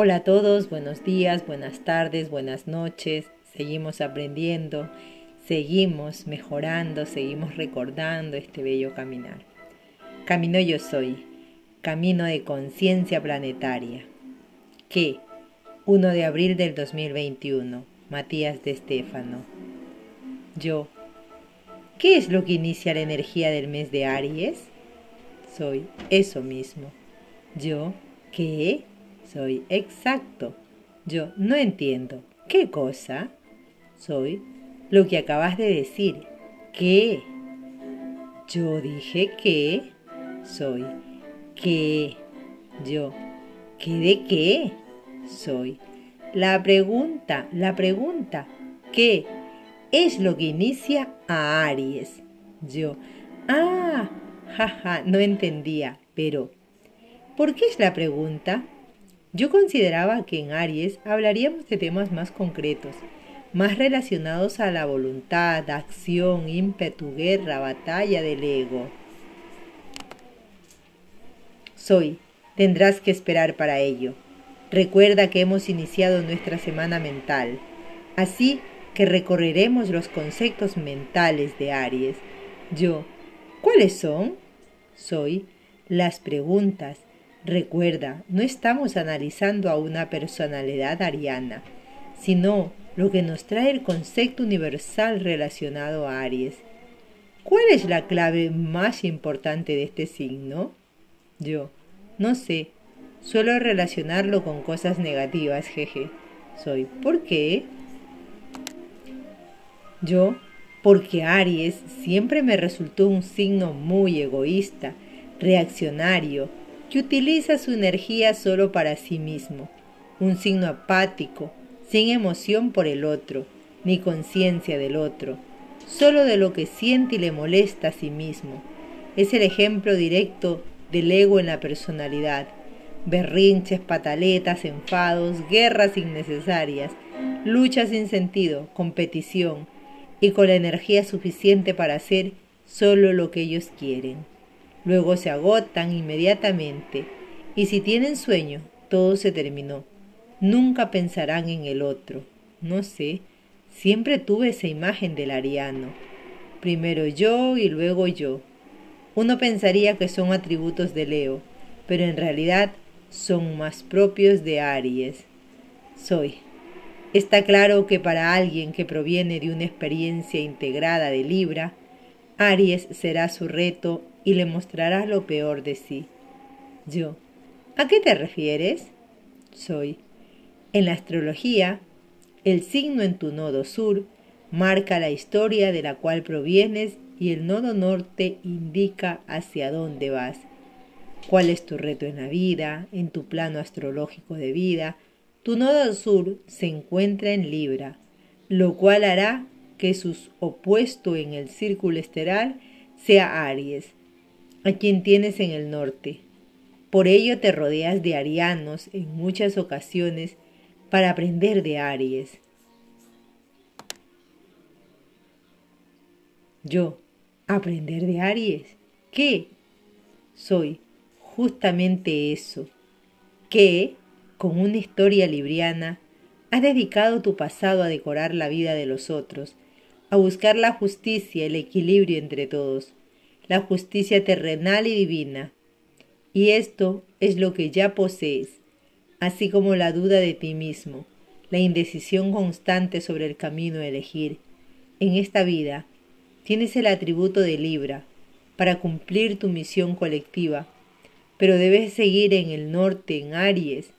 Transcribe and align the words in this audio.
Hola 0.00 0.14
a 0.14 0.20
todos, 0.22 0.70
buenos 0.70 1.02
días, 1.02 1.44
buenas 1.44 1.80
tardes, 1.80 2.30
buenas 2.30 2.68
noches. 2.68 3.26
Seguimos 3.52 4.00
aprendiendo, 4.00 4.88
seguimos 5.44 6.28
mejorando, 6.28 7.04
seguimos 7.04 7.56
recordando 7.56 8.36
este 8.36 8.62
bello 8.62 8.94
caminar. 8.94 9.38
Camino 10.24 10.60
yo 10.60 10.78
soy, 10.78 11.26
camino 11.82 12.26
de 12.26 12.44
conciencia 12.44 13.20
planetaria. 13.20 14.04
¿Qué? 14.88 15.16
1 15.84 16.08
de 16.10 16.24
abril 16.24 16.56
del 16.56 16.76
2021, 16.76 17.84
Matías 18.08 18.62
de 18.62 18.70
Estéfano. 18.70 19.38
Yo. 20.54 20.86
¿Qué 21.98 22.16
es 22.16 22.28
lo 22.28 22.44
que 22.44 22.52
inicia 22.52 22.94
la 22.94 23.00
energía 23.00 23.50
del 23.50 23.66
mes 23.66 23.90
de 23.90 24.04
Aries? 24.04 24.62
Soy 25.56 25.88
eso 26.08 26.40
mismo. 26.40 26.92
Yo. 27.56 27.94
¿Qué? 28.30 28.84
Soy 29.32 29.64
exacto. 29.68 30.54
Yo 31.04 31.32
no 31.36 31.54
entiendo. 31.54 32.22
¿Qué 32.48 32.70
cosa? 32.70 33.28
Soy 33.98 34.42
lo 34.90 35.06
que 35.06 35.18
acabas 35.18 35.58
de 35.58 35.68
decir. 35.74 36.22
¿Qué? 36.72 37.22
Yo 38.48 38.80
dije 38.80 39.32
que 39.42 39.92
soy. 40.44 40.86
¿Qué? 41.54 42.16
Yo. 42.86 43.12
¿Qué 43.78 43.92
de 43.98 44.24
qué? 44.24 44.72
Soy. 45.26 45.78
La 46.32 46.62
pregunta, 46.62 47.48
la 47.52 47.74
pregunta. 47.74 48.46
¿Qué 48.92 49.26
es 49.92 50.18
lo 50.18 50.38
que 50.38 50.44
inicia 50.44 51.14
a 51.26 51.66
Aries? 51.66 52.22
Yo. 52.66 52.96
Ah, 53.46 54.08
jaja, 54.56 55.02
no 55.04 55.18
entendía, 55.18 56.00
pero 56.14 56.50
¿por 57.36 57.54
qué 57.54 57.66
es 57.66 57.78
la 57.78 57.92
pregunta? 57.92 58.64
Yo 59.38 59.50
consideraba 59.50 60.26
que 60.26 60.40
en 60.40 60.50
Aries 60.50 60.98
hablaríamos 61.04 61.68
de 61.68 61.76
temas 61.76 62.10
más 62.10 62.32
concretos, 62.32 62.96
más 63.52 63.78
relacionados 63.78 64.58
a 64.58 64.72
la 64.72 64.84
voluntad, 64.84 65.70
acción, 65.70 66.48
ímpetu, 66.48 67.14
guerra, 67.14 67.60
batalla 67.60 68.20
del 68.20 68.42
ego. 68.42 68.88
Soy, 71.76 72.18
tendrás 72.56 73.00
que 73.00 73.12
esperar 73.12 73.54
para 73.54 73.78
ello. 73.78 74.14
Recuerda 74.72 75.30
que 75.30 75.40
hemos 75.40 75.68
iniciado 75.68 76.20
nuestra 76.22 76.58
semana 76.58 76.98
mental, 76.98 77.60
así 78.16 78.58
que 78.92 79.06
recorreremos 79.06 79.88
los 79.90 80.08
conceptos 80.08 80.76
mentales 80.76 81.56
de 81.60 81.70
Aries. 81.70 82.16
Yo, 82.72 83.04
¿cuáles 83.60 83.96
son? 83.96 84.34
Soy 84.96 85.46
las 85.86 86.18
preguntas, 86.18 86.98
Recuerda, 87.48 88.24
no 88.28 88.42
estamos 88.42 88.98
analizando 88.98 89.70
a 89.70 89.78
una 89.78 90.10
personalidad 90.10 91.00
ariana, 91.00 91.62
sino 92.20 92.74
lo 92.94 93.10
que 93.10 93.22
nos 93.22 93.44
trae 93.44 93.70
el 93.70 93.82
concepto 93.82 94.42
universal 94.42 95.20
relacionado 95.20 96.06
a 96.06 96.20
Aries. 96.20 96.56
¿Cuál 97.44 97.64
es 97.70 97.86
la 97.86 98.06
clave 98.06 98.50
más 98.50 99.02
importante 99.02 99.76
de 99.76 99.84
este 99.84 100.04
signo? 100.04 100.72
Yo, 101.38 101.70
no 102.18 102.34
sé, 102.34 102.68
suelo 103.22 103.58
relacionarlo 103.58 104.44
con 104.44 104.62
cosas 104.62 104.98
negativas, 104.98 105.68
jeje. 105.68 106.10
Soy, 106.62 106.84
¿por 106.84 107.22
qué? 107.22 107.64
Yo, 110.02 110.36
porque 110.82 111.22
Aries 111.22 111.76
siempre 112.02 112.42
me 112.42 112.58
resultó 112.58 113.08
un 113.08 113.22
signo 113.22 113.72
muy 113.72 114.20
egoísta, 114.20 114.92
reaccionario, 115.40 116.50
que 116.90 117.00
utiliza 117.00 117.58
su 117.58 117.72
energía 117.72 118.34
solo 118.34 118.72
para 118.72 118.96
sí 118.96 119.18
mismo, 119.18 119.68
un 120.20 120.36
signo 120.36 120.66
apático, 120.66 121.52
sin 121.88 122.10
emoción 122.10 122.72
por 122.72 122.86
el 122.86 123.04
otro, 123.04 123.46
ni 123.84 123.98
conciencia 123.98 124.78
del 124.78 124.96
otro, 124.96 125.38
solo 125.86 126.24
de 126.24 126.36
lo 126.36 126.52
que 126.52 126.66
siente 126.66 127.16
y 127.16 127.18
le 127.18 127.32
molesta 127.32 127.88
a 127.88 127.92
sí 127.92 128.10
mismo. 128.10 128.62
Es 129.16 129.34
el 129.34 129.42
ejemplo 129.42 129.94
directo 129.94 130.62
del 130.92 131.10
ego 131.10 131.40
en 131.40 131.46
la 131.46 131.60
personalidad. 131.60 132.48
Berrinches, 133.06 133.80
pataletas, 133.80 134.64
enfados, 134.64 135.36
guerras 135.48 135.96
innecesarias, 135.96 136.92
luchas 137.44 137.90
sin 137.90 138.08
sentido, 138.08 138.68
competición, 138.74 139.66
y 140.20 140.32
con 140.32 140.48
la 140.48 140.54
energía 140.54 141.04
suficiente 141.04 141.74
para 141.74 141.94
hacer 141.94 142.32
solo 142.66 143.12
lo 143.12 143.30
que 143.30 143.42
ellos 143.42 143.70
quieren. 143.78 144.16
Luego 144.88 145.18
se 145.18 145.28
agotan 145.28 145.92
inmediatamente 145.92 147.04
y 147.54 147.66
si 147.66 147.82
tienen 147.82 148.16
sueño, 148.16 148.62
todo 148.88 149.16
se 149.16 149.32
terminó. 149.32 149.84
Nunca 150.40 150.90
pensarán 150.90 151.50
en 151.50 151.66
el 151.66 151.82
otro. 151.82 152.22
No 152.62 152.82
sé, 152.82 153.20
siempre 153.70 154.18
tuve 154.18 154.48
esa 154.48 154.66
imagen 154.66 155.14
del 155.14 155.30
ariano. 155.30 155.88
Primero 156.62 157.06
yo 157.06 157.58
y 157.58 157.68
luego 157.68 158.06
yo. 158.06 158.40
Uno 159.14 159.36
pensaría 159.36 159.98
que 159.98 160.08
son 160.08 160.32
atributos 160.32 160.94
de 160.94 161.04
Leo, 161.04 161.42
pero 161.86 162.04
en 162.04 162.16
realidad 162.16 162.72
son 163.10 163.58
más 163.58 163.82
propios 163.82 164.42
de 164.42 164.60
Aries. 164.60 165.26
Soy. 166.02 166.36
Está 167.12 167.44
claro 167.44 167.86
que 167.86 168.00
para 168.00 168.32
alguien 168.32 168.72
que 168.72 168.86
proviene 168.86 169.38
de 169.38 169.52
una 169.52 169.64
experiencia 169.64 170.40
integrada 170.40 171.10
de 171.10 171.24
Libra, 171.24 171.74
Aries 172.38 172.88
será 172.92 173.28
su 173.28 173.48
reto 173.48 174.07
y 174.28 174.34
le 174.34 174.44
mostrará 174.44 175.06
lo 175.06 175.26
peor 175.26 175.62
de 175.62 175.74
sí. 175.74 176.04
Yo, 176.84 177.16
¿a 177.78 177.88
qué 177.88 177.98
te 177.98 178.14
refieres? 178.14 178.88
Soy. 179.54 179.96
En 180.74 180.84
la 180.84 180.92
astrología, 180.92 181.80
el 182.44 182.62
signo 182.62 183.02
en 183.02 183.14
tu 183.14 183.32
nodo 183.32 183.64
sur 183.64 184.04
marca 184.50 185.00
la 185.00 185.08
historia 185.08 185.72
de 185.72 185.82
la 185.82 185.94
cual 185.94 186.22
provienes 186.24 186.98
y 187.18 187.32
el 187.32 187.46
nodo 187.46 187.72
norte 187.72 188.36
indica 188.44 189.22
hacia 189.28 189.72
dónde 189.72 190.10
vas. 190.10 190.36
¿Cuál 191.30 191.48
es 191.48 191.64
tu 191.64 191.78
reto 191.78 192.04
en 192.04 192.16
la 192.16 192.28
vida, 192.28 192.86
en 192.92 193.08
tu 193.08 193.24
plano 193.24 193.60
astrológico 193.60 194.34
de 194.34 194.52
vida? 194.52 194.98
Tu 195.42 195.56
nodo 195.56 195.94
sur 195.94 196.36
se 196.46 196.66
encuentra 196.66 197.30
en 197.30 197.50
Libra, 197.50 197.98
lo 198.50 198.76
cual 198.76 199.04
hará 199.04 199.46
que 199.78 199.94
su 199.94 200.14
opuesto 200.38 201.16
en 201.16 201.32
el 201.32 201.48
círculo 201.48 201.98
estelar 201.98 202.56
sea 202.98 203.46
Aries, 203.46 203.94
a 204.64 204.72
quien 204.72 205.02
tienes 205.02 205.40
en 205.40 205.50
el 205.50 205.70
norte. 205.70 206.20
Por 206.90 207.06
ello 207.06 207.38
te 207.38 207.52
rodeas 207.52 208.02
de 208.02 208.16
arianos 208.16 208.88
en 208.92 209.14
muchas 209.14 209.58
ocasiones 209.58 210.36
para 210.90 211.10
aprender 211.10 211.62
de 211.62 211.78
Aries. 211.78 212.38
Yo, 216.64 216.98
aprender 217.46 218.06
de 218.06 218.20
Aries. 218.20 218.66
¿Qué? 219.10 219.48
Soy 220.34 220.80
justamente 221.20 222.32
eso. 222.32 222.68
Que, 223.50 223.94
con 224.36 224.58
una 224.58 224.76
historia 224.76 225.26
libriana, 225.26 226.00
has 226.50 226.62
dedicado 226.62 227.22
tu 227.22 227.36
pasado 227.36 227.82
a 227.82 227.88
decorar 227.88 228.34
la 228.34 228.48
vida 228.48 228.74
de 228.74 228.86
los 228.86 229.10
otros, 229.10 229.54
a 230.10 230.16
buscar 230.16 230.56
la 230.56 230.72
justicia, 230.72 231.46
el 231.46 231.54
equilibrio 231.54 232.18
entre 232.18 232.46
todos, 232.46 232.94
la 233.48 233.60
justicia 233.60 234.24
terrenal 234.24 234.86
y 234.86 234.94
divina. 234.94 235.52
Y 236.32 236.50
esto 236.50 237.02
es 237.20 237.36
lo 237.36 237.54
que 237.54 237.70
ya 237.70 237.94
posees, 237.94 238.60
así 239.20 239.50
como 239.50 239.74
la 239.74 239.92
duda 239.92 240.20
de 240.20 240.34
ti 240.34 240.54
mismo, 240.54 241.06
la 241.50 241.58
indecisión 241.58 242.32
constante 242.32 243.00
sobre 243.00 243.26
el 243.26 243.36
camino 243.36 243.80
a 243.80 243.86
elegir. 243.86 244.38
En 245.00 245.14
esta 245.14 245.42
vida 245.42 245.86
tienes 246.44 246.76
el 246.76 246.86
atributo 246.86 247.40
de 247.40 247.58
Libra 247.58 248.04
para 248.56 248.80
cumplir 248.80 249.38
tu 249.38 249.48
misión 249.48 249.94
colectiva, 249.94 250.66
pero 251.38 251.56
debes 251.56 251.92
seguir 251.92 252.34
en 252.34 252.50
el 252.50 252.70
norte, 252.70 253.18
en 253.20 253.34
Aries, 253.34 253.90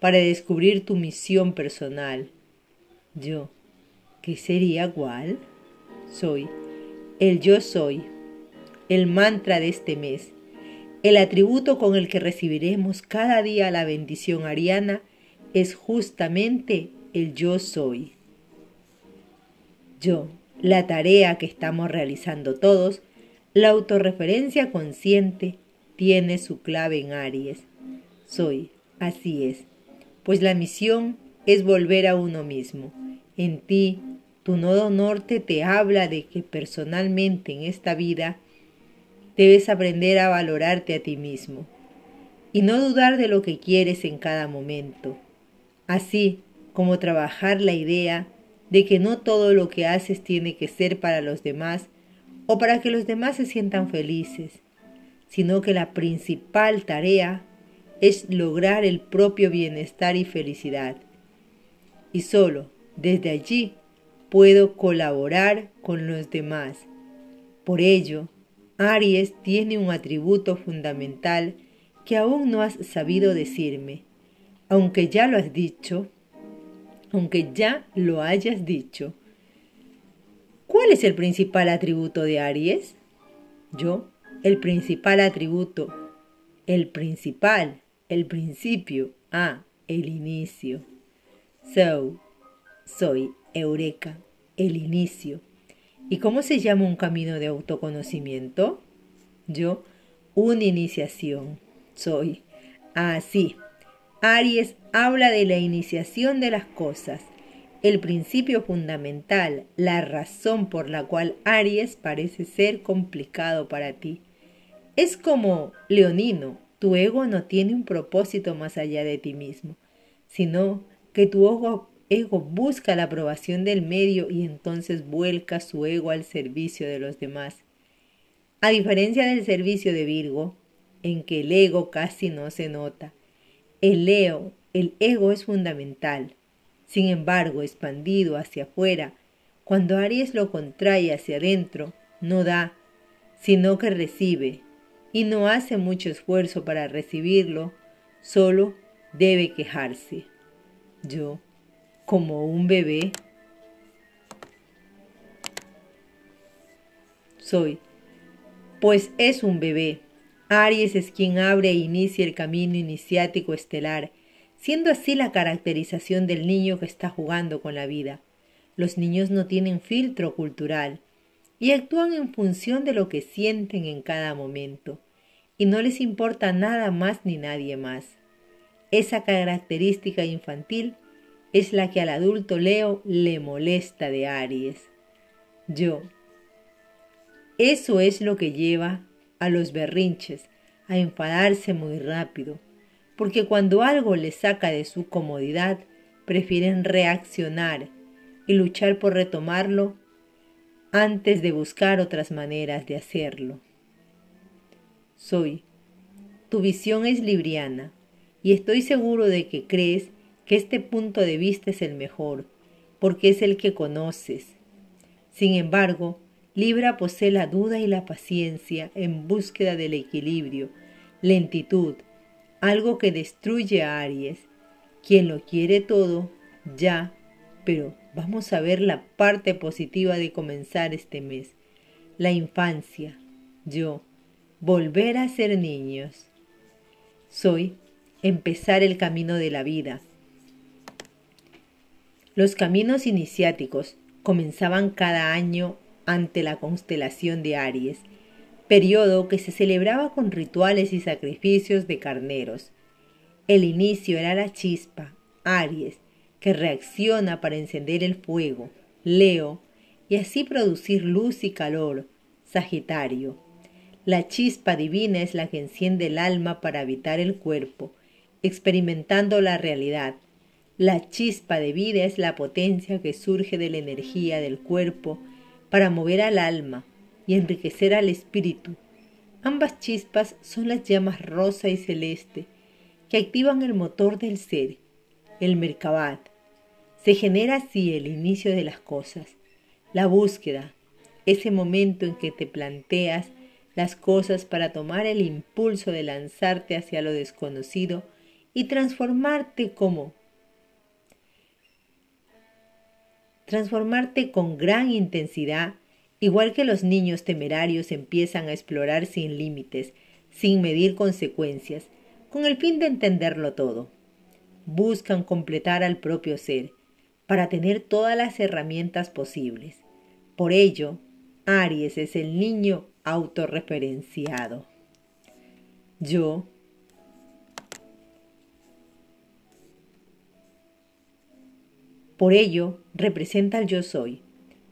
para 0.00 0.18
descubrir 0.18 0.84
tu 0.84 0.96
misión 0.96 1.52
personal. 1.52 2.28
Yo, 3.14 3.50
¿qué 4.20 4.36
sería 4.36 4.90
cuál? 4.90 5.38
soy, 6.12 6.46
el 7.20 7.40
yo 7.40 7.60
soy, 7.60 8.02
el 8.94 9.06
mantra 9.06 9.58
de 9.58 9.70
este 9.70 9.96
mes, 9.96 10.32
el 11.02 11.16
atributo 11.16 11.78
con 11.78 11.96
el 11.96 12.08
que 12.08 12.20
recibiremos 12.20 13.00
cada 13.00 13.42
día 13.42 13.70
la 13.70 13.84
bendición 13.84 14.44
ariana 14.44 15.00
es 15.54 15.74
justamente 15.74 16.90
el 17.14 17.32
yo 17.34 17.58
soy. 17.58 18.12
Yo, 19.98 20.28
la 20.60 20.86
tarea 20.86 21.38
que 21.38 21.46
estamos 21.46 21.90
realizando 21.90 22.56
todos, 22.56 23.00
la 23.54 23.70
autorreferencia 23.70 24.70
consciente 24.70 25.56
tiene 25.96 26.36
su 26.36 26.60
clave 26.60 27.00
en 27.00 27.12
Aries. 27.12 27.60
Soy, 28.26 28.70
así 28.98 29.44
es, 29.44 29.64
pues 30.22 30.42
la 30.42 30.54
misión 30.54 31.16
es 31.46 31.64
volver 31.64 32.06
a 32.06 32.14
uno 32.14 32.44
mismo, 32.44 32.92
en 33.38 33.58
ti, 33.58 34.00
tu 34.42 34.58
nodo 34.58 34.90
norte 34.90 35.40
te 35.40 35.64
habla 35.64 36.08
de 36.08 36.26
que 36.26 36.42
personalmente 36.42 37.52
en 37.52 37.62
esta 37.62 37.94
vida 37.94 38.38
debes 39.36 39.68
aprender 39.68 40.18
a 40.18 40.28
valorarte 40.28 40.94
a 40.94 41.02
ti 41.02 41.16
mismo 41.16 41.66
y 42.52 42.62
no 42.62 42.78
dudar 42.80 43.16
de 43.16 43.28
lo 43.28 43.42
que 43.42 43.58
quieres 43.58 44.04
en 44.04 44.18
cada 44.18 44.46
momento. 44.46 45.18
así 45.86 46.40
como 46.72 46.98
trabajar 46.98 47.60
la 47.60 47.74
idea 47.74 48.26
de 48.70 48.86
que 48.86 48.98
no 48.98 49.18
todo 49.18 49.52
lo 49.52 49.68
que 49.68 49.86
haces 49.86 50.24
tiene 50.24 50.56
que 50.56 50.68
ser 50.68 51.00
para 51.00 51.20
los 51.20 51.42
demás 51.42 51.88
o 52.46 52.56
para 52.56 52.80
que 52.80 52.90
los 52.90 53.06
demás 53.06 53.36
se 53.36 53.44
sientan 53.44 53.90
felices, 53.90 54.62
sino 55.28 55.60
que 55.60 55.74
la 55.74 55.92
principal 55.92 56.84
tarea 56.84 57.44
es 58.00 58.26
lograr 58.30 58.84
el 58.84 59.00
propio 59.00 59.50
bienestar 59.50 60.16
y 60.16 60.24
felicidad. 60.24 60.96
Y 62.12 62.22
solo 62.22 62.70
desde 62.96 63.30
allí 63.30 63.74
puedo 64.30 64.74
colaborar 64.74 65.70
con 65.82 66.06
los 66.06 66.30
demás. 66.30 66.78
Por 67.64 67.80
ello, 67.80 68.28
Aries 68.82 69.34
tiene 69.42 69.78
un 69.78 69.90
atributo 69.90 70.56
fundamental 70.56 71.54
que 72.04 72.16
aún 72.16 72.50
no 72.50 72.62
has 72.62 72.74
sabido 72.86 73.34
decirme, 73.34 74.02
aunque 74.68 75.08
ya 75.08 75.26
lo 75.26 75.36
has 75.36 75.52
dicho, 75.52 76.08
aunque 77.12 77.50
ya 77.54 77.86
lo 77.94 78.22
hayas 78.22 78.64
dicho. 78.64 79.14
¿Cuál 80.66 80.90
es 80.90 81.04
el 81.04 81.14
principal 81.14 81.68
atributo 81.68 82.22
de 82.22 82.40
Aries? 82.40 82.96
Yo, 83.72 84.08
el 84.42 84.58
principal 84.58 85.20
atributo, 85.20 85.92
el 86.66 86.88
principal, 86.88 87.82
el 88.08 88.26
principio, 88.26 89.14
ah, 89.30 89.64
el 89.88 90.08
inicio. 90.08 90.82
So, 91.74 92.20
soy 92.86 93.32
Eureka, 93.54 94.18
el 94.56 94.76
inicio. 94.76 95.40
¿Y 96.12 96.18
cómo 96.18 96.42
se 96.42 96.58
llama 96.58 96.84
un 96.84 96.96
camino 96.96 97.38
de 97.38 97.46
autoconocimiento? 97.46 98.82
Yo, 99.46 99.82
una 100.34 100.62
iniciación. 100.62 101.58
Soy 101.94 102.42
así. 102.92 103.56
Aries 104.20 104.76
habla 104.92 105.30
de 105.30 105.46
la 105.46 105.56
iniciación 105.56 106.38
de 106.40 106.50
las 106.50 106.66
cosas, 106.66 107.22
el 107.82 107.98
principio 107.98 108.60
fundamental, 108.60 109.64
la 109.76 110.02
razón 110.02 110.68
por 110.68 110.90
la 110.90 111.04
cual 111.04 111.36
Aries 111.46 111.96
parece 111.96 112.44
ser 112.44 112.82
complicado 112.82 113.70
para 113.70 113.94
ti. 113.94 114.20
Es 114.96 115.16
como 115.16 115.72
Leonino, 115.88 116.58
tu 116.78 116.94
ego 116.94 117.24
no 117.24 117.44
tiene 117.44 117.74
un 117.74 117.86
propósito 117.86 118.54
más 118.54 118.76
allá 118.76 119.02
de 119.02 119.16
ti 119.16 119.32
mismo, 119.32 119.78
sino 120.26 120.84
que 121.14 121.26
tu 121.26 121.46
ego, 121.46 121.90
ego 122.12 122.40
busca 122.40 122.94
la 122.96 123.04
aprobación 123.04 123.64
del 123.64 123.82
medio 123.82 124.30
y 124.30 124.44
entonces 124.44 125.06
vuelca 125.06 125.60
su 125.60 125.86
ego 125.86 126.10
al 126.10 126.24
servicio 126.24 126.86
de 126.86 126.98
los 126.98 127.18
demás. 127.18 127.64
A 128.60 128.70
diferencia 128.70 129.26
del 129.26 129.44
servicio 129.44 129.92
de 129.92 130.04
Virgo, 130.04 130.56
en 131.02 131.22
que 131.24 131.40
el 131.40 131.50
ego 131.50 131.90
casi 131.90 132.28
no 132.28 132.50
se 132.50 132.68
nota, 132.68 133.12
el 133.80 134.04
Leo, 134.04 134.52
el 134.72 134.94
ego 135.00 135.32
es 135.32 135.44
fundamental. 135.44 136.36
Sin 136.86 137.08
embargo, 137.08 137.62
expandido 137.62 138.36
hacia 138.36 138.64
afuera, 138.64 139.14
cuando 139.64 139.96
Aries 139.96 140.34
lo 140.34 140.50
contrae 140.50 141.12
hacia 141.12 141.38
adentro, 141.38 141.92
no 142.20 142.44
da, 142.44 142.74
sino 143.40 143.78
que 143.78 143.90
recibe, 143.90 144.60
y 145.12 145.24
no 145.24 145.48
hace 145.48 145.76
mucho 145.76 146.08
esfuerzo 146.08 146.64
para 146.64 146.88
recibirlo, 146.88 147.72
solo 148.20 148.74
debe 149.12 149.52
quejarse. 149.52 150.26
Yo, 151.02 151.40
como 152.12 152.44
un 152.44 152.66
bebé, 152.66 153.10
soy, 157.38 157.78
pues 158.82 159.12
es 159.16 159.42
un 159.42 159.60
bebé. 159.60 160.00
Aries 160.50 160.94
es 160.94 161.10
quien 161.10 161.38
abre 161.38 161.70
e 161.70 161.72
inicia 161.72 162.26
el 162.26 162.34
camino 162.34 162.76
iniciático 162.76 163.54
estelar, 163.54 164.12
siendo 164.58 164.90
así 164.90 165.14
la 165.14 165.32
caracterización 165.32 166.26
del 166.26 166.46
niño 166.46 166.78
que 166.78 166.84
está 166.84 167.08
jugando 167.08 167.62
con 167.62 167.74
la 167.74 167.86
vida. 167.86 168.20
Los 168.76 168.98
niños 168.98 169.30
no 169.30 169.46
tienen 169.46 169.80
filtro 169.80 170.34
cultural 170.34 171.00
y 171.58 171.70
actúan 171.70 172.12
en 172.12 172.34
función 172.34 172.84
de 172.84 172.92
lo 172.92 173.08
que 173.08 173.22
sienten 173.22 173.86
en 173.86 174.02
cada 174.02 174.34
momento, 174.34 175.00
y 175.56 175.64
no 175.64 175.80
les 175.80 175.98
importa 175.98 176.52
nada 176.52 176.90
más 176.90 177.20
ni 177.24 177.38
nadie 177.38 177.78
más. 177.78 178.18
Esa 178.90 179.24
característica 179.24 180.26
infantil 180.26 180.96
es 181.52 181.72
la 181.72 181.90
que 181.90 182.00
al 182.00 182.08
adulto 182.08 182.58
Leo 182.58 183.02
le 183.04 183.40
molesta 183.40 184.10
de 184.10 184.26
Aries. 184.26 184.90
Yo. 185.68 186.02
Eso 187.58 188.00
es 188.00 188.20
lo 188.20 188.36
que 188.36 188.52
lleva 188.52 189.06
a 189.38 189.48
los 189.48 189.72
berrinches, 189.72 190.48
a 190.88 190.96
enfadarse 190.96 191.74
muy 191.74 191.98
rápido, 191.98 192.58
porque 193.16 193.46
cuando 193.46 193.82
algo 193.82 194.16
les 194.16 194.36
saca 194.36 194.70
de 194.70 194.84
su 194.84 195.08
comodidad, 195.08 195.80
prefieren 196.24 196.84
reaccionar 196.84 197.88
y 198.46 198.54
luchar 198.54 198.98
por 198.98 199.14
retomarlo 199.14 199.96
antes 200.90 201.42
de 201.42 201.52
buscar 201.52 202.00
otras 202.00 202.30
maneras 202.30 202.86
de 202.86 202.96
hacerlo. 202.96 203.60
Soy. 205.16 205.64
Tu 206.48 206.60
visión 206.60 207.06
es 207.06 207.20
libriana 207.20 207.92
y 208.42 208.52
estoy 208.52 208.82
seguro 208.82 209.26
de 209.26 209.48
que 209.48 209.66
crees 209.66 210.10
que 210.52 210.56
este 210.56 210.80
punto 210.80 211.22
de 211.22 211.38
vista 211.38 211.70
es 211.70 211.80
el 211.80 211.94
mejor, 211.94 212.44
porque 212.98 213.30
es 213.30 213.40
el 213.40 213.56
que 213.56 213.72
conoces. 213.72 214.48
Sin 215.30 215.54
embargo, 215.54 216.20
Libra 216.54 216.98
posee 216.98 217.30
la 217.30 217.46
duda 217.46 217.78
y 217.78 217.86
la 217.86 218.04
paciencia 218.04 218.90
en 218.94 219.28
búsqueda 219.28 219.76
del 219.76 219.94
equilibrio, 219.94 220.68
lentitud, 221.22 221.94
algo 222.60 222.98
que 222.98 223.12
destruye 223.12 223.82
a 223.82 224.02
Aries, 224.02 224.40
quien 225.02 225.26
lo 225.26 225.40
quiere 225.40 225.80
todo, 225.80 226.30
ya, 226.76 227.14
pero 227.64 227.94
vamos 228.14 228.52
a 228.52 228.60
ver 228.60 228.82
la 228.82 229.06
parte 229.16 229.54
positiva 229.54 230.18
de 230.18 230.32
comenzar 230.32 230.92
este 230.92 231.22
mes, 231.22 231.52
la 232.18 232.30
infancia, 232.30 233.18
yo, 233.64 234.02
volver 234.60 235.16
a 235.16 235.28
ser 235.28 235.58
niños. 235.58 236.26
Soy 237.30 237.78
empezar 238.22 238.82
el 238.82 238.98
camino 238.98 239.36
de 239.36 239.50
la 239.50 239.62
vida. 239.62 240.02
Los 242.34 242.54
caminos 242.54 243.06
iniciáticos 243.06 243.96
comenzaban 244.22 244.88
cada 244.88 245.34
año 245.34 245.76
ante 246.06 246.42
la 246.42 246.56
constelación 246.56 247.42
de 247.42 247.56
Aries, 247.56 247.98
periodo 248.68 249.28
que 249.28 249.38
se 249.38 249.52
celebraba 249.52 250.14
con 250.14 250.30
rituales 250.30 250.94
y 250.94 251.00
sacrificios 251.00 251.86
de 251.86 251.98
carneros. 251.98 252.72
El 253.48 253.64
inicio 253.64 254.18
era 254.18 254.34
la 254.34 254.50
chispa, 254.50 255.14
Aries, 255.44 255.98
que 256.40 256.54
reacciona 256.54 257.42
para 257.42 257.56
encender 257.56 258.02
el 258.02 258.14
fuego, 258.14 258.70
Leo, 259.04 259.60
y 260.08 260.16
así 260.16 260.42
producir 260.44 261.04
luz 261.04 261.44
y 261.44 261.50
calor, 261.50 262.08
Sagitario. 262.44 263.38
La 264.06 264.26
chispa 264.26 264.74
divina 264.74 265.20
es 265.20 265.34
la 265.34 265.48
que 265.48 265.58
enciende 265.58 266.06
el 266.06 266.16
alma 266.16 266.62
para 266.62 266.80
habitar 266.80 267.20
el 267.20 267.36
cuerpo, 267.36 267.92
experimentando 268.42 269.42
la 269.42 269.58
realidad. 269.58 270.14
La 270.78 271.10
chispa 271.10 271.60
de 271.60 271.72
vida 271.72 272.04
es 272.04 272.16
la 272.16 272.34
potencia 272.34 273.02
que 273.02 273.12
surge 273.12 273.58
de 273.58 273.68
la 273.68 273.76
energía 273.76 274.40
del 274.40 274.58
cuerpo 274.58 275.18
para 275.68 275.90
mover 275.90 276.22
al 276.22 276.38
alma 276.38 276.84
y 277.26 277.34
enriquecer 277.34 277.94
al 277.94 278.08
espíritu. 278.08 278.76
Ambas 279.42 279.80
chispas 279.80 280.34
son 280.40 280.68
las 280.68 280.84
llamas 280.84 281.20
rosa 281.20 281.68
y 281.68 281.76
celeste 281.76 282.46
que 283.10 283.18
activan 283.18 283.62
el 283.62 283.74
motor 283.74 284.18
del 284.18 284.38
ser, 284.38 284.78
el 285.40 285.56
Merkabat. 285.56 286.28
Se 287.04 287.14
genera 287.14 287.56
así 287.56 287.94
el 287.94 288.06
inicio 288.06 288.52
de 288.52 288.64
las 288.64 288.80
cosas, 288.80 289.26
la 289.92 290.06
búsqueda, 290.06 290.72
ese 291.26 291.50
momento 291.50 292.06
en 292.06 292.14
que 292.14 292.30
te 292.30 292.46
planteas 292.46 293.28
las 293.74 293.94
cosas 293.94 294.46
para 294.46 294.72
tomar 294.72 295.06
el 295.06 295.20
impulso 295.20 295.92
de 295.92 296.02
lanzarte 296.02 296.76
hacia 296.76 297.02
lo 297.02 297.12
desconocido 297.12 298.04
y 298.54 298.64
transformarte 298.64 299.72
como 299.72 300.14
transformarte 303.52 304.30
con 304.30 304.56
gran 304.56 304.90
intensidad, 304.90 305.74
igual 306.20 306.54
que 306.54 306.64
los 306.64 306.84
niños 306.84 307.22
temerarios 307.22 307.92
empiezan 307.92 308.48
a 308.48 308.52
explorar 308.52 309.04
sin 309.04 309.36
límites, 309.36 309.92
sin 310.30 310.62
medir 310.62 310.94
consecuencias, 310.94 311.90
con 312.30 312.46
el 312.46 312.56
fin 312.56 312.78
de 312.78 312.86
entenderlo 312.86 313.52
todo. 313.52 313.90
Buscan 314.64 315.22
completar 315.22 315.82
al 315.82 315.98
propio 315.98 316.38
ser, 316.38 316.72
para 317.26 317.50
tener 317.50 317.80
todas 317.80 318.16
las 318.16 318.40
herramientas 318.40 319.10
posibles. 319.10 319.76
Por 320.34 320.54
ello, 320.54 320.98
Aries 321.44 321.98
es 321.98 322.16
el 322.16 322.38
niño 322.38 322.86
autorreferenciado. 323.04 324.64
Yo 326.00 326.48
Por 332.22 332.34
ello, 332.34 332.78
representa 332.94 333.58
al 333.58 333.66
yo 333.66 333.82
soy, 333.82 334.20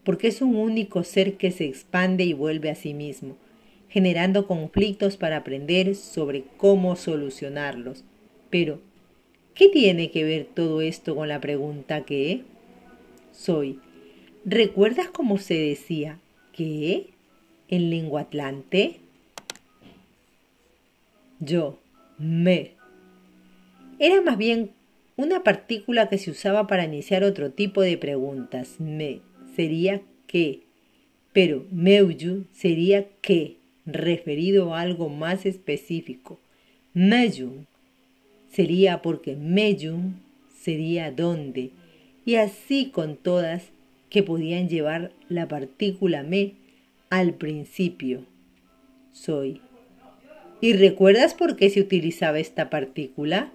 porque 0.05 0.29
es 0.29 0.41
un 0.41 0.55
único 0.55 1.03
ser 1.03 1.37
que 1.37 1.51
se 1.51 1.65
expande 1.65 2.23
y 2.23 2.33
vuelve 2.33 2.71
a 2.71 2.77
sí 2.77 2.95
mismo, 2.95 3.37
generando 3.89 4.47
conflictos 4.47 5.17
para 5.17 5.39
aprender 5.39 5.97
sobre 5.97 6.45
cómo 6.59 6.95
solucionarlos. 6.95 8.05
Pero, 8.51 8.79
¿Qué 9.55 9.69
tiene 9.69 10.13
que 10.13 10.23
ver 10.23 10.45
todo 10.45 10.81
esto 10.81 11.17
con 11.17 11.27
la 11.27 11.41
pregunta 11.41 12.05
qué? 12.05 12.45
Soy. 13.33 13.81
¿Recuerdas 14.45 15.09
cómo 15.09 15.37
se 15.37 15.55
decía 15.55 16.21
qué 16.53 17.09
en 17.67 17.91
lengua 17.91 18.21
atlante? 18.21 19.01
Yo. 21.41 21.81
Me. 22.17 22.75
Era 23.99 24.23
más 24.23 24.39
bien 24.39 24.71
una 25.21 25.45
partícula 25.45 26.09
que 26.09 26.19
se 26.19 26.31
usaba 26.31 26.67
para 26.67 26.85
iniciar 26.85 27.25
otro 27.25 27.51
tipo 27.51 27.83
de 27.83 27.99
preguntas. 27.99 28.81
Me 28.81 29.21
sería 29.55 30.03
qué, 30.27 30.63
pero 31.33 31.67
meuyu 31.71 32.45
sería 32.53 33.07
qué, 33.21 33.57
referido 33.87 34.75
a 34.75 34.81
algo 34.81 35.09
más 35.09 35.47
específico. 35.47 36.41
Meyun 36.95 37.67
sería 38.51 39.03
porque 39.03 39.37
meyun 39.37 40.21
sería 40.61 41.11
dónde, 41.11 41.71
y 42.25 42.35
así 42.35 42.91
con 42.91 43.17
todas 43.17 43.71
que 44.09 44.23
podían 44.23 44.69
llevar 44.69 45.13
la 45.29 45.47
partícula 45.49 46.23
me 46.23 46.55
al 47.11 47.35
principio. 47.35 48.25
Soy. 49.13 49.61
¿Y 50.61 50.75
recuerdas 50.75 51.35
por 51.35 51.57
qué 51.57 51.71
se 51.71 51.81
utilizaba 51.81 52.39
esta 52.39 52.71
partícula? 52.71 53.51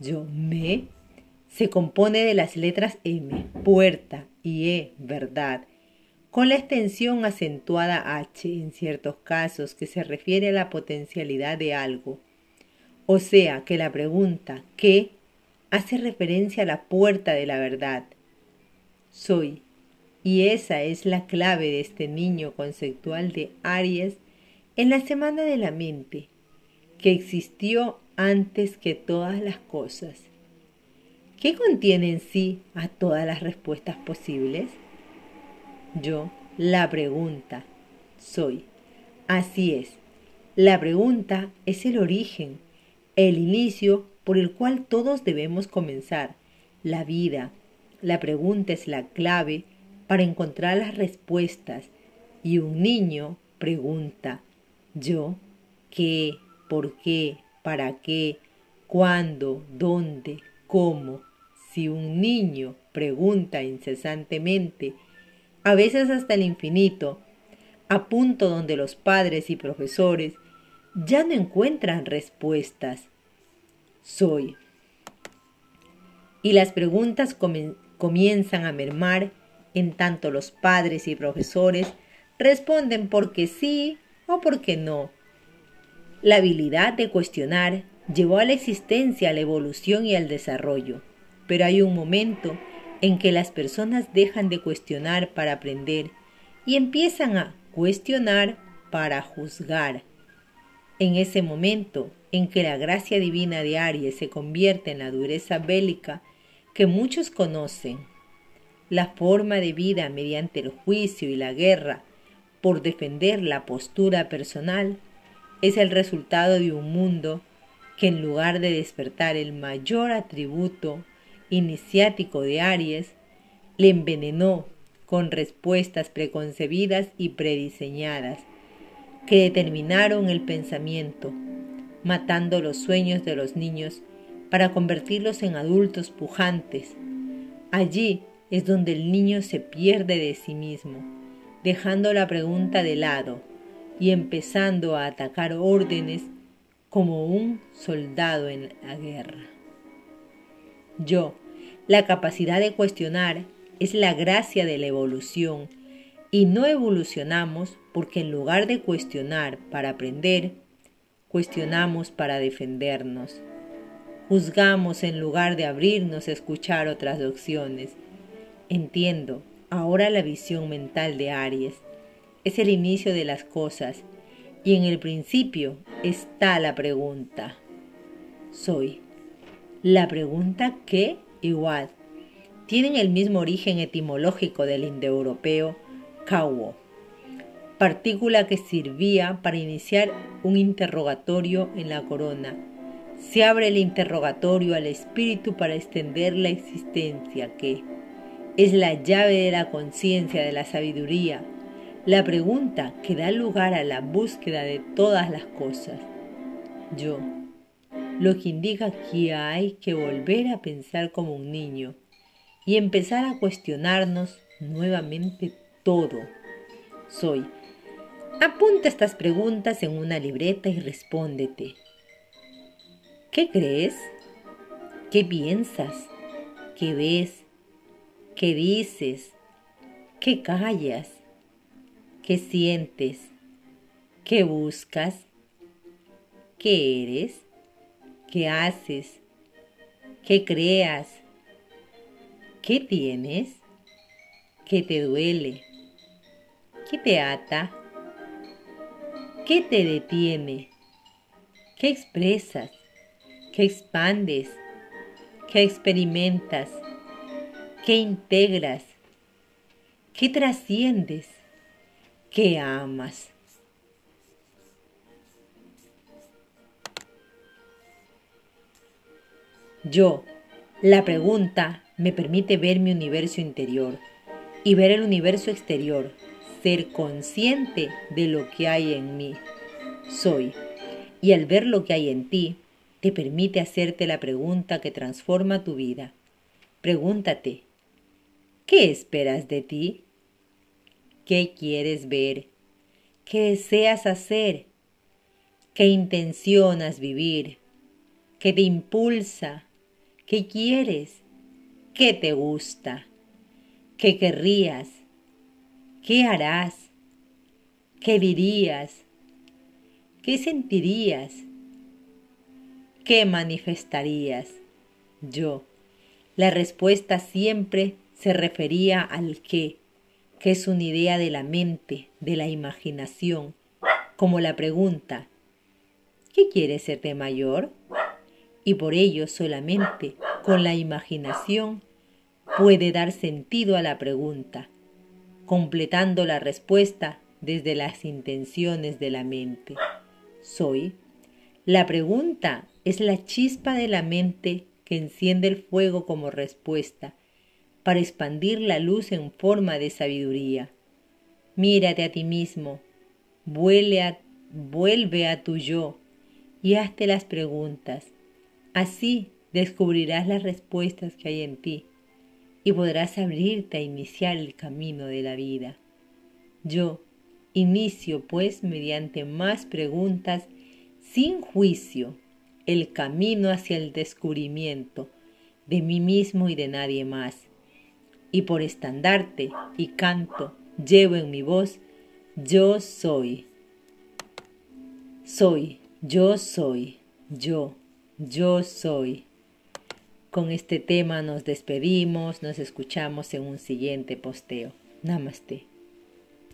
Yo 0.00 0.24
me 0.32 0.84
se 1.50 1.68
compone 1.68 2.24
de 2.24 2.34
las 2.34 2.56
letras 2.56 2.98
M, 3.04 3.46
puerta, 3.64 4.26
y 4.42 4.70
E, 4.70 4.94
verdad, 4.98 5.66
con 6.30 6.48
la 6.48 6.54
extensión 6.54 7.24
acentuada 7.24 8.16
H 8.16 8.48
en 8.48 8.72
ciertos 8.72 9.16
casos 9.24 9.74
que 9.74 9.86
se 9.86 10.04
refiere 10.04 10.50
a 10.50 10.52
la 10.52 10.70
potencialidad 10.70 11.58
de 11.58 11.74
algo. 11.74 12.20
O 13.06 13.18
sea 13.18 13.64
que 13.64 13.76
la 13.76 13.90
pregunta 13.90 14.64
¿qué? 14.76 15.10
hace 15.70 15.98
referencia 15.98 16.62
a 16.62 16.66
la 16.66 16.84
puerta 16.84 17.32
de 17.32 17.46
la 17.46 17.58
verdad. 17.58 18.04
Soy. 19.10 19.62
Y 20.22 20.48
esa 20.48 20.82
es 20.82 21.04
la 21.04 21.26
clave 21.26 21.66
de 21.66 21.80
este 21.80 22.06
niño 22.06 22.52
conceptual 22.52 23.32
de 23.32 23.50
Aries 23.62 24.18
en 24.76 24.90
la 24.90 25.00
semana 25.00 25.42
de 25.42 25.56
la 25.56 25.70
mente, 25.72 26.28
que 26.98 27.10
existió 27.10 27.98
antes 28.16 28.76
que 28.76 28.94
todas 28.94 29.40
las 29.40 29.58
cosas 29.58 30.29
¿Qué 31.40 31.54
contiene 31.54 32.10
en 32.10 32.20
sí 32.20 32.60
a 32.74 32.88
todas 32.88 33.24
las 33.24 33.40
respuestas 33.40 33.96
posibles? 33.96 34.68
Yo, 35.94 36.30
la 36.58 36.90
pregunta, 36.90 37.64
soy. 38.18 38.66
Así 39.26 39.72
es. 39.72 39.94
La 40.54 40.78
pregunta 40.78 41.48
es 41.64 41.86
el 41.86 41.96
origen, 41.96 42.58
el 43.16 43.38
inicio 43.38 44.04
por 44.22 44.36
el 44.36 44.52
cual 44.52 44.84
todos 44.84 45.24
debemos 45.24 45.66
comenzar. 45.66 46.34
La 46.82 47.04
vida. 47.04 47.52
La 48.02 48.20
pregunta 48.20 48.74
es 48.74 48.86
la 48.86 49.06
clave 49.06 49.64
para 50.08 50.22
encontrar 50.22 50.76
las 50.76 50.94
respuestas. 50.94 51.88
Y 52.42 52.58
un 52.58 52.82
niño 52.82 53.38
pregunta, 53.58 54.42
yo, 54.92 55.36
¿qué? 55.88 56.34
¿Por 56.68 56.98
qué? 56.98 57.38
¿Para 57.62 57.98
qué? 58.00 58.36
¿Cuándo? 58.86 59.64
¿Dónde? 59.72 60.40
¿Cómo? 60.66 61.29
Si 61.72 61.88
un 61.88 62.20
niño 62.20 62.74
pregunta 62.90 63.62
incesantemente, 63.62 64.94
a 65.62 65.76
veces 65.76 66.10
hasta 66.10 66.34
el 66.34 66.42
infinito, 66.42 67.20
a 67.88 68.08
punto 68.08 68.48
donde 68.48 68.76
los 68.76 68.96
padres 68.96 69.50
y 69.50 69.56
profesores 69.56 70.34
ya 70.96 71.22
no 71.22 71.32
encuentran 71.32 72.06
respuestas, 72.06 73.04
soy. 74.02 74.56
Y 76.42 76.54
las 76.54 76.72
preguntas 76.72 77.36
comienzan 77.98 78.64
a 78.64 78.72
mermar 78.72 79.30
en 79.72 79.92
tanto 79.92 80.32
los 80.32 80.50
padres 80.50 81.06
y 81.06 81.14
profesores 81.14 81.92
responden 82.36 83.08
porque 83.08 83.46
sí 83.46 83.98
o 84.26 84.40
porque 84.40 84.76
no. 84.76 85.12
La 86.20 86.36
habilidad 86.36 86.94
de 86.94 87.10
cuestionar 87.10 87.84
llevó 88.12 88.38
a 88.38 88.44
la 88.44 88.54
existencia, 88.54 89.30
a 89.30 89.32
la 89.32 89.40
evolución 89.40 90.04
y 90.04 90.16
al 90.16 90.26
desarrollo 90.26 91.02
pero 91.50 91.64
hay 91.64 91.82
un 91.82 91.96
momento 91.96 92.56
en 93.00 93.18
que 93.18 93.32
las 93.32 93.50
personas 93.50 94.14
dejan 94.14 94.48
de 94.50 94.60
cuestionar 94.60 95.30
para 95.30 95.54
aprender 95.54 96.12
y 96.64 96.76
empiezan 96.76 97.36
a 97.36 97.56
cuestionar 97.72 98.56
para 98.92 99.20
juzgar. 99.20 100.04
En 101.00 101.16
ese 101.16 101.42
momento 101.42 102.12
en 102.30 102.46
que 102.46 102.62
la 102.62 102.76
gracia 102.76 103.18
divina 103.18 103.64
de 103.64 103.78
Aries 103.78 104.16
se 104.16 104.28
convierte 104.28 104.92
en 104.92 105.00
la 105.00 105.10
dureza 105.10 105.58
bélica 105.58 106.22
que 106.72 106.86
muchos 106.86 107.32
conocen, 107.32 107.98
la 108.88 109.06
forma 109.16 109.56
de 109.56 109.72
vida 109.72 110.08
mediante 110.08 110.60
el 110.60 110.68
juicio 110.68 111.28
y 111.28 111.34
la 111.34 111.52
guerra 111.52 112.04
por 112.60 112.80
defender 112.80 113.42
la 113.42 113.66
postura 113.66 114.28
personal 114.28 114.98
es 115.62 115.78
el 115.78 115.90
resultado 115.90 116.60
de 116.60 116.70
un 116.70 116.92
mundo 116.92 117.40
que 117.96 118.06
en 118.06 118.22
lugar 118.22 118.60
de 118.60 118.70
despertar 118.70 119.34
el 119.34 119.52
mayor 119.52 120.12
atributo 120.12 121.02
iniciático 121.50 122.40
de 122.40 122.60
Aries, 122.60 123.14
le 123.76 123.90
envenenó 123.90 124.66
con 125.06 125.30
respuestas 125.30 126.08
preconcebidas 126.08 127.08
y 127.18 127.30
prediseñadas, 127.30 128.38
que 129.26 129.42
determinaron 129.42 130.28
el 130.28 130.40
pensamiento, 130.42 131.32
matando 132.04 132.62
los 132.62 132.78
sueños 132.78 133.24
de 133.24 133.36
los 133.36 133.56
niños 133.56 134.02
para 134.50 134.72
convertirlos 134.72 135.42
en 135.42 135.56
adultos 135.56 136.10
pujantes. 136.10 136.96
Allí 137.70 138.22
es 138.50 138.64
donde 138.64 138.92
el 138.92 139.12
niño 139.12 139.42
se 139.42 139.60
pierde 139.60 140.18
de 140.18 140.34
sí 140.34 140.54
mismo, 140.54 140.98
dejando 141.62 142.12
la 142.12 142.26
pregunta 142.26 142.82
de 142.82 142.96
lado 142.96 143.42
y 143.98 144.10
empezando 144.10 144.96
a 144.96 145.06
atacar 145.06 145.52
órdenes 145.52 146.22
como 146.88 147.26
un 147.26 147.60
soldado 147.72 148.48
en 148.48 148.74
la 148.82 148.96
guerra. 148.96 149.46
Yo, 150.98 151.34
la 151.90 152.06
capacidad 152.06 152.60
de 152.60 152.70
cuestionar 152.70 153.46
es 153.80 153.94
la 153.94 154.14
gracia 154.14 154.64
de 154.64 154.78
la 154.78 154.86
evolución 154.86 155.68
y 156.30 156.44
no 156.44 156.64
evolucionamos 156.64 157.78
porque 157.92 158.20
en 158.20 158.30
lugar 158.30 158.68
de 158.68 158.78
cuestionar 158.78 159.58
para 159.72 159.88
aprender, 159.88 160.52
cuestionamos 161.26 162.12
para 162.12 162.38
defendernos. 162.38 163.42
Juzgamos 164.28 165.02
en 165.02 165.18
lugar 165.18 165.56
de 165.56 165.64
abrirnos 165.64 166.28
a 166.28 166.30
escuchar 166.30 166.86
otras 166.86 167.20
opciones. 167.20 167.90
Entiendo 168.68 169.42
ahora 169.68 170.10
la 170.10 170.22
visión 170.22 170.68
mental 170.68 171.18
de 171.18 171.32
Aries. 171.32 171.74
Es 172.44 172.60
el 172.60 172.68
inicio 172.68 173.12
de 173.12 173.24
las 173.24 173.42
cosas 173.42 174.04
y 174.62 174.76
en 174.76 174.84
el 174.84 175.00
principio 175.00 175.76
está 176.04 176.60
la 176.60 176.76
pregunta. 176.76 177.56
Soy. 178.52 179.00
La 179.82 180.06
pregunta 180.06 180.76
¿qué? 180.86 181.18
Igual. 181.40 181.90
Tienen 182.66 182.96
el 182.96 183.08
mismo 183.08 183.40
origen 183.40 183.78
etimológico 183.78 184.64
del 184.64 184.84
indoeuropeo 184.84 185.76
kawo, 186.24 186.76
partícula 187.78 188.46
que 188.46 188.56
servía 188.56 189.40
para 189.42 189.56
iniciar 189.56 190.12
un 190.42 190.56
interrogatorio 190.56 191.68
en 191.76 191.88
la 191.88 192.02
corona. 192.02 192.56
Se 193.18 193.44
abre 193.44 193.68
el 193.68 193.76
interrogatorio 193.76 194.74
al 194.74 194.86
espíritu 194.86 195.56
para 195.56 195.74
extender 195.74 196.34
la 196.34 196.48
existencia 196.48 197.56
que 197.56 197.82
es 198.56 198.72
la 198.72 198.94
llave 199.02 199.34
de 199.34 199.50
la 199.50 199.70
conciencia, 199.70 200.42
de 200.42 200.52
la 200.52 200.64
sabiduría, 200.64 201.42
la 202.06 202.24
pregunta 202.24 202.94
que 203.02 203.14
da 203.14 203.30
lugar 203.30 203.74
a 203.74 203.84
la 203.84 204.00
búsqueda 204.00 204.62
de 204.62 204.80
todas 204.94 205.30
las 205.30 205.44
cosas. 205.44 206.00
Yo, 206.96 207.18
lo 208.20 208.36
que 208.36 208.50
indica 208.50 208.92
que 209.10 209.32
hay 209.32 209.72
que 209.80 209.94
volver 209.94 210.48
a 210.48 210.60
pensar 210.60 211.10
como 211.10 211.34
un 211.34 211.50
niño 211.50 211.94
y 212.66 212.76
empezar 212.76 213.24
a 213.24 213.38
cuestionarnos 213.38 214.38
nuevamente 214.60 215.54
todo. 215.82 216.18
Soy. 217.08 217.46
Apunta 218.42 218.88
estas 218.88 219.14
preguntas 219.14 219.82
en 219.82 219.96
una 219.96 220.18
libreta 220.18 220.68
y 220.68 220.80
respóndete. 220.80 221.76
¿Qué 223.30 223.48
crees? 223.48 223.96
¿Qué 225.10 225.24
piensas? 225.24 226.06
¿Qué 226.76 226.92
ves? 226.92 227.44
¿Qué 228.36 228.54
dices? 228.54 229.32
¿Qué 230.20 230.42
callas? 230.42 231.10
¿Qué 232.22 232.36
sientes? 232.36 233.30
¿Qué 234.24 234.44
buscas? 234.44 235.24
¿Qué 236.58 237.02
eres? 237.02 237.49
¿Qué 238.30 238.48
haces? 238.48 239.20
¿Qué 240.24 240.44
creas? 240.44 241.08
¿Qué 242.62 242.78
tienes? 242.78 243.56
¿Qué 244.64 244.82
te 244.82 245.02
duele? 245.02 245.64
¿Qué 246.88 246.98
te 246.98 247.18
ata? 247.18 247.72
¿Qué 249.46 249.62
te 249.62 249.84
detiene? 249.84 250.70
¿Qué 251.76 251.88
expresas? 251.88 252.70
¿Qué 253.52 253.64
expandes? 253.64 254.48
¿Qué 255.50 255.64
experimentas? 255.64 256.68
¿Qué 257.84 257.96
integras? 257.96 258.84
¿Qué 260.12 260.28
trasciendes? 260.28 261.28
¿Qué 262.30 262.60
amas? 262.60 263.29
Yo, 269.84 270.24
la 270.82 271.06
pregunta, 271.06 271.82
me 271.96 272.12
permite 272.12 272.58
ver 272.58 272.80
mi 272.80 272.92
universo 272.92 273.40
interior 273.40 273.98
y 274.62 274.74
ver 274.74 274.90
el 274.90 275.02
universo 275.02 275.50
exterior, 275.50 276.12
ser 276.62 276.88
consciente 276.88 277.88
de 278.14 278.26
lo 278.26 278.50
que 278.50 278.68
hay 278.68 278.92
en 278.92 279.16
mí. 279.16 279.34
Soy. 280.10 280.52
Y 281.22 281.32
al 281.32 281.46
ver 281.46 281.64
lo 281.64 281.84
que 281.84 281.94
hay 281.94 282.10
en 282.10 282.28
ti, 282.28 282.56
te 283.00 283.10
permite 283.10 283.58
hacerte 283.58 284.06
la 284.06 284.20
pregunta 284.20 284.82
que 284.82 284.90
transforma 284.90 285.64
tu 285.64 285.76
vida. 285.76 286.12
Pregúntate, 286.82 287.62
¿qué 288.66 288.90
esperas 288.90 289.48
de 289.48 289.62
ti? 289.62 290.04
¿Qué 291.24 291.54
quieres 291.58 292.08
ver? 292.08 292.48
¿Qué 293.24 293.50
deseas 293.50 294.04
hacer? 294.04 294.66
¿Qué 295.72 295.86
intencionas 295.86 297.00
vivir? 297.00 297.58
¿Qué 298.38 298.52
te 298.52 298.62
impulsa? 298.62 299.64
¿Qué 300.30 300.46
quieres? 300.46 301.22
¿Qué 301.92 302.14
te 302.14 302.34
gusta? 302.34 303.04
¿Qué 303.96 304.16
querrías? 304.16 304.86
¿Qué 306.06 306.22
harás? 306.22 306.92
¿Qué 308.00 308.20
dirías? 308.20 309.06
¿Qué 310.22 310.38
sentirías? 310.38 311.32
¿Qué 313.04 313.24
manifestarías? 313.24 314.54
Yo. 315.20 315.64
La 316.36 316.50
respuesta 316.50 317.18
siempre 317.18 317.96
se 318.14 318.32
refería 318.32 319.00
al 319.00 319.42
qué, 319.42 319.78
que 320.38 320.52
es 320.52 320.68
una 320.68 320.84
idea 320.84 321.18
de 321.18 321.30
la 321.30 321.42
mente, 321.42 322.10
de 322.20 322.36
la 322.36 322.46
imaginación, 322.46 323.56
como 324.14 324.38
la 324.38 324.54
pregunta, 324.54 325.26
¿qué 326.32 326.48
quieres 326.50 326.82
ser 326.82 327.00
de 327.00 327.16
mayor? 327.16 327.72
Y 328.64 328.74
por 328.74 328.94
ello 328.94 329.26
solamente 329.26 330.16
con 330.42 330.62
la 330.62 330.74
imaginación 330.74 331.82
puede 332.58 332.92
dar 332.92 333.12
sentido 333.12 333.76
a 333.76 333.82
la 333.82 333.98
pregunta, 333.98 334.70
completando 335.46 336.26
la 336.26 336.38
respuesta 336.40 337.20
desde 337.40 337.74
las 337.74 338.04
intenciones 338.04 338.98
de 338.98 339.10
la 339.10 339.24
mente. 339.24 339.74
Soy. 340.42 340.94
La 341.64 341.86
pregunta 341.86 342.68
es 342.84 343.00
la 343.00 343.24
chispa 343.24 343.74
de 343.74 343.88
la 343.88 344.02
mente 344.02 344.66
que 344.84 344.96
enciende 344.96 345.48
el 345.48 345.56
fuego 345.56 346.06
como 346.06 346.30
respuesta 346.30 347.14
para 347.82 348.00
expandir 348.00 348.60
la 348.60 348.78
luz 348.78 349.12
en 349.12 349.30
forma 349.30 349.78
de 349.78 349.90
sabiduría. 349.90 350.70
Mírate 351.56 352.04
a 352.04 352.12
ti 352.12 352.24
mismo, 352.24 352.80
vuelve 353.44 354.02
a, 354.02 354.20
vuelve 354.52 355.28
a 355.28 355.42
tu 355.44 355.56
yo 355.56 355.98
y 356.62 356.74
hazte 356.74 357.06
las 357.06 357.24
preguntas. 357.24 358.06
Así 358.74 359.32
descubrirás 359.52 360.26
las 360.26 360.42
respuestas 360.42 361.14
que 361.16 361.28
hay 361.28 361.42
en 361.42 361.56
ti 361.56 361.86
y 362.62 362.72
podrás 362.72 363.18
abrirte 363.18 363.78
a 363.78 363.82
iniciar 363.82 364.36
el 364.36 364.54
camino 364.54 365.06
de 365.06 365.22
la 365.22 365.34
vida. 365.34 365.78
Yo 366.62 367.02
inicio 367.52 368.26
pues 368.26 368.62
mediante 368.62 369.24
más 369.24 369.66
preguntas 369.66 370.46
sin 371.00 371.40
juicio 371.40 372.16
el 372.66 372.92
camino 372.92 373.50
hacia 373.50 373.76
el 373.76 373.92
descubrimiento 373.92 375.08
de 375.66 375.82
mí 375.82 376.00
mismo 376.00 376.48
y 376.48 376.54
de 376.54 376.68
nadie 376.68 377.04
más. 377.04 377.48
Y 378.32 378.42
por 378.42 378.62
estandarte 378.62 379.50
y 379.76 379.88
canto 379.88 380.56
llevo 380.84 381.16
en 381.16 381.30
mi 381.30 381.42
voz 381.42 381.80
yo 382.36 382.80
soy. 382.80 383.46
Soy, 385.24 385.80
yo 386.00 386.38
soy, 386.38 386.98
yo 387.28 387.74
yo 388.28 388.62
soy. 388.62 389.24
Con 390.30 390.50
este 390.50 390.78
tema 390.78 391.22
nos 391.22 391.44
despedimos, 391.44 392.42
nos 392.42 392.58
escuchamos 392.58 393.32
en 393.34 393.42
un 393.42 393.58
siguiente 393.58 394.16
posteo. 394.16 394.72
Namaste. 395.02 395.69